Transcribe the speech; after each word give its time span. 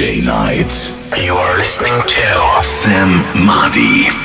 Nights. 0.00 0.96
You 1.14 1.34
are 1.34 1.58
listening 1.58 1.92
to 1.92 2.64
Sam 2.64 3.44
Madi. 3.44 4.19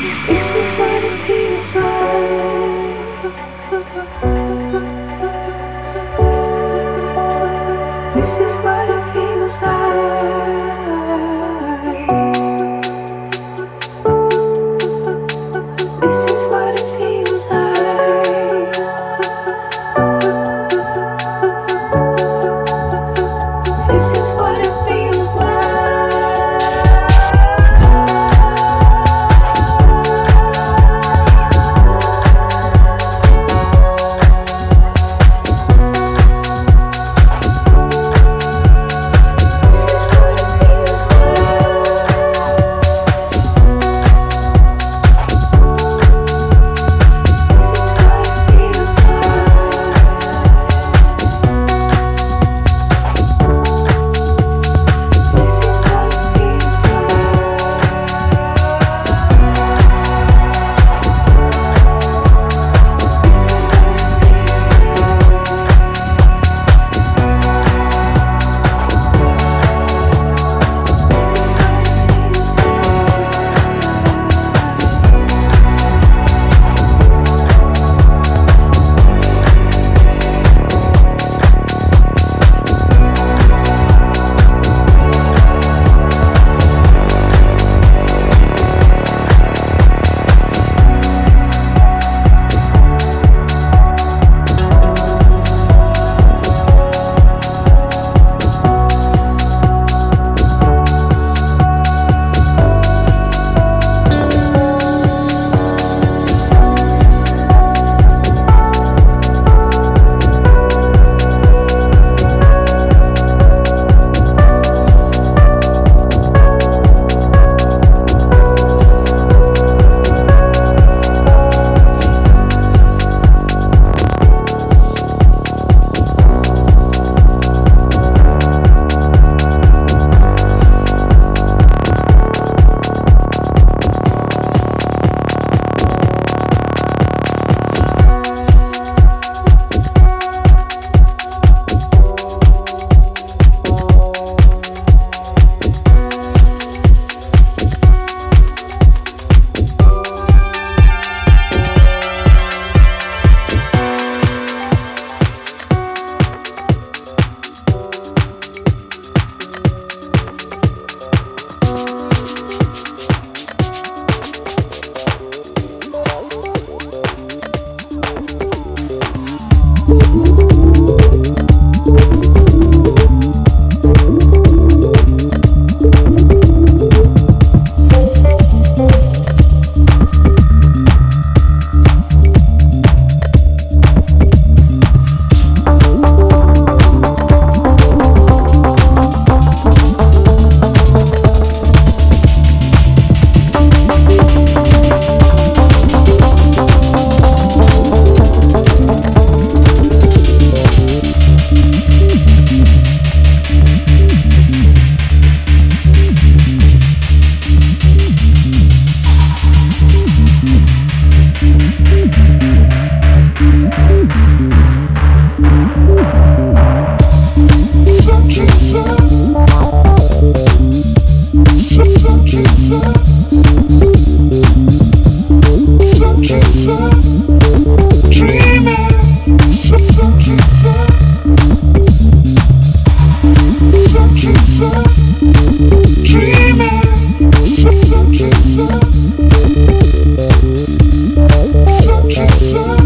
Attention. 242.25 242.84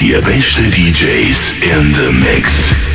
Die 0.00 0.20
beste 0.20 0.62
DJs 0.62 1.54
in 1.60 1.94
the 1.94 2.12
Mix. 2.12 2.93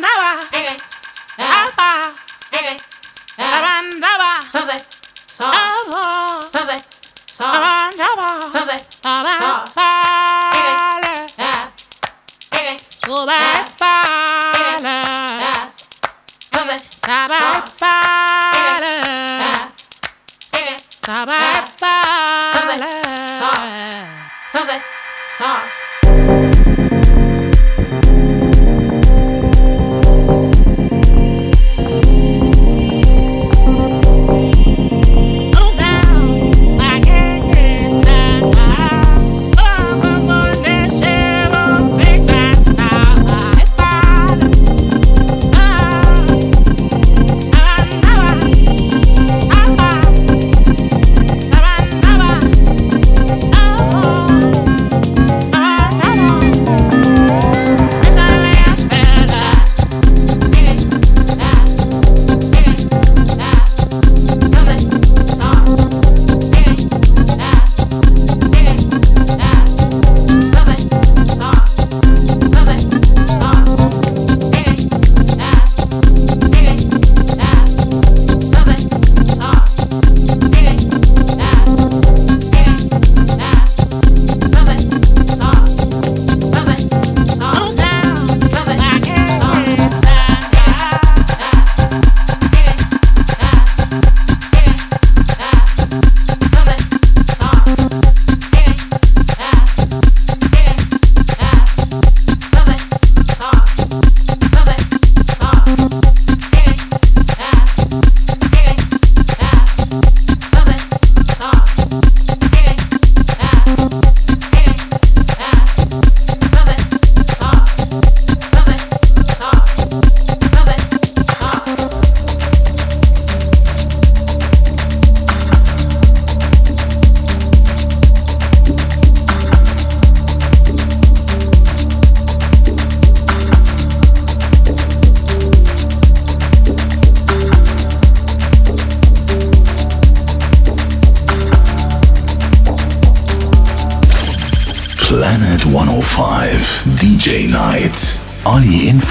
no. 0.00 0.83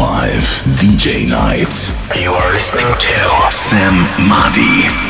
105 0.00 0.80
DJ 0.80 1.28
Nights. 1.28 2.16
You 2.16 2.32
are 2.32 2.52
listening 2.54 2.86
to 2.86 3.52
Sam 3.52 3.92
Madi. 4.26 5.09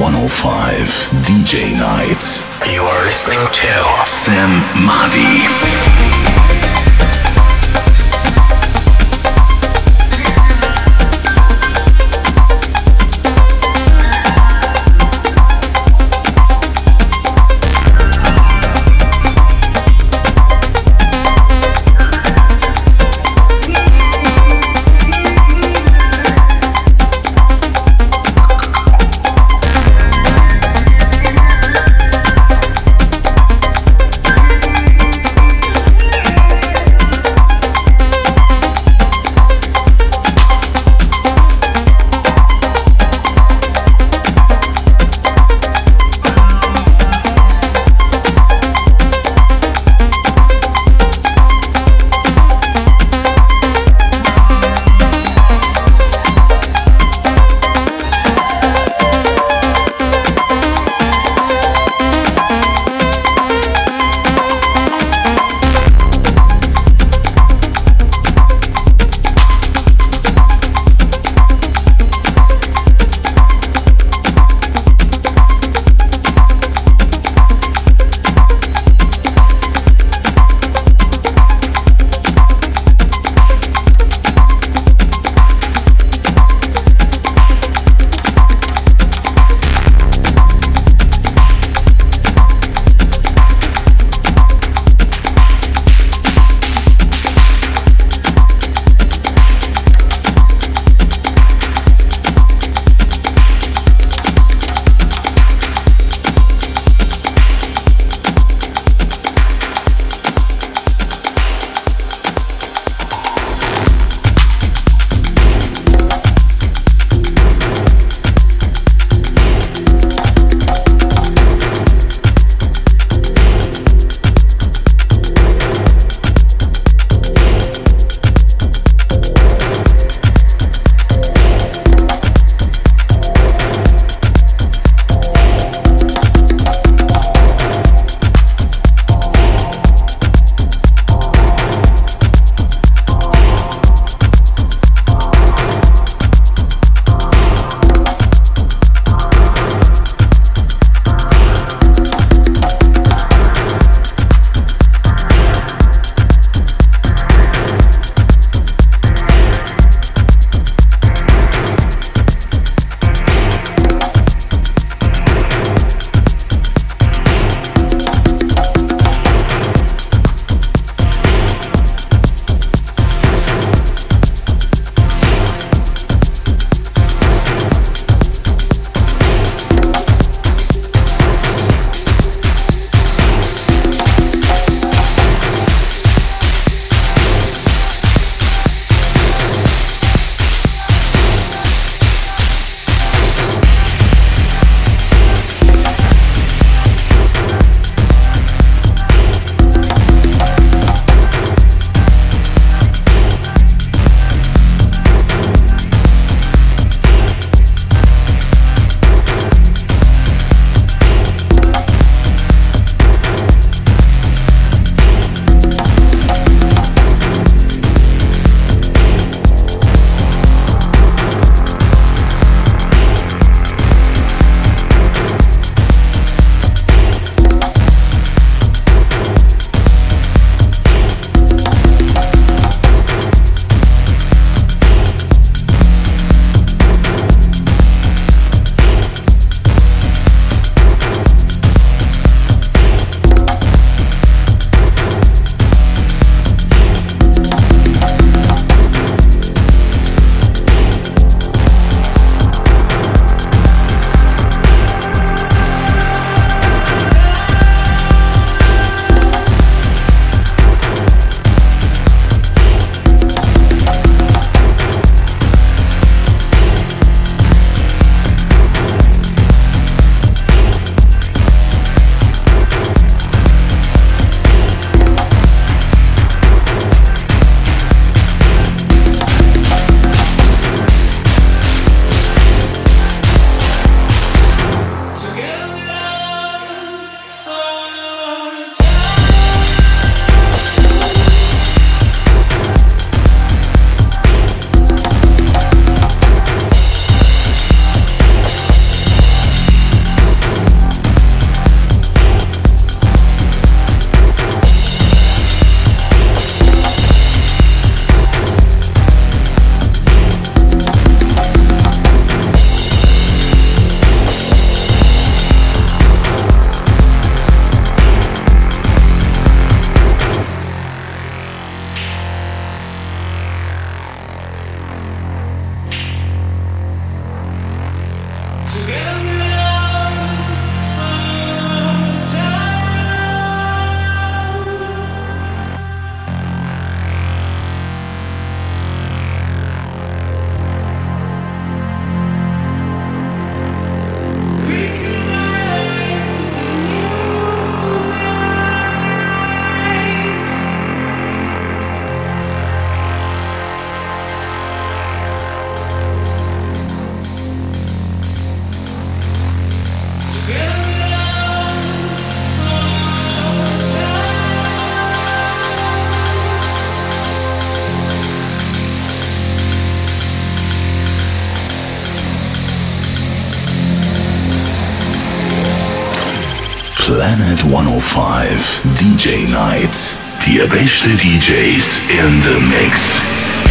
105 0.00 1.10
DJ 1.26 1.72
Nights. 1.72 2.46
You 2.72 2.82
are 2.82 3.04
listening 3.04 3.38
to 3.50 4.06
Sam 4.06 4.48
Madi. 4.86 6.57
105 377.70 378.82
DJ 378.98 379.46
Nights. 379.46 380.18
Die 380.46 380.58
beste 380.68 381.10
DJs 381.10 382.00
in 382.08 382.42
the 382.42 382.60
Mix. 382.60 383.67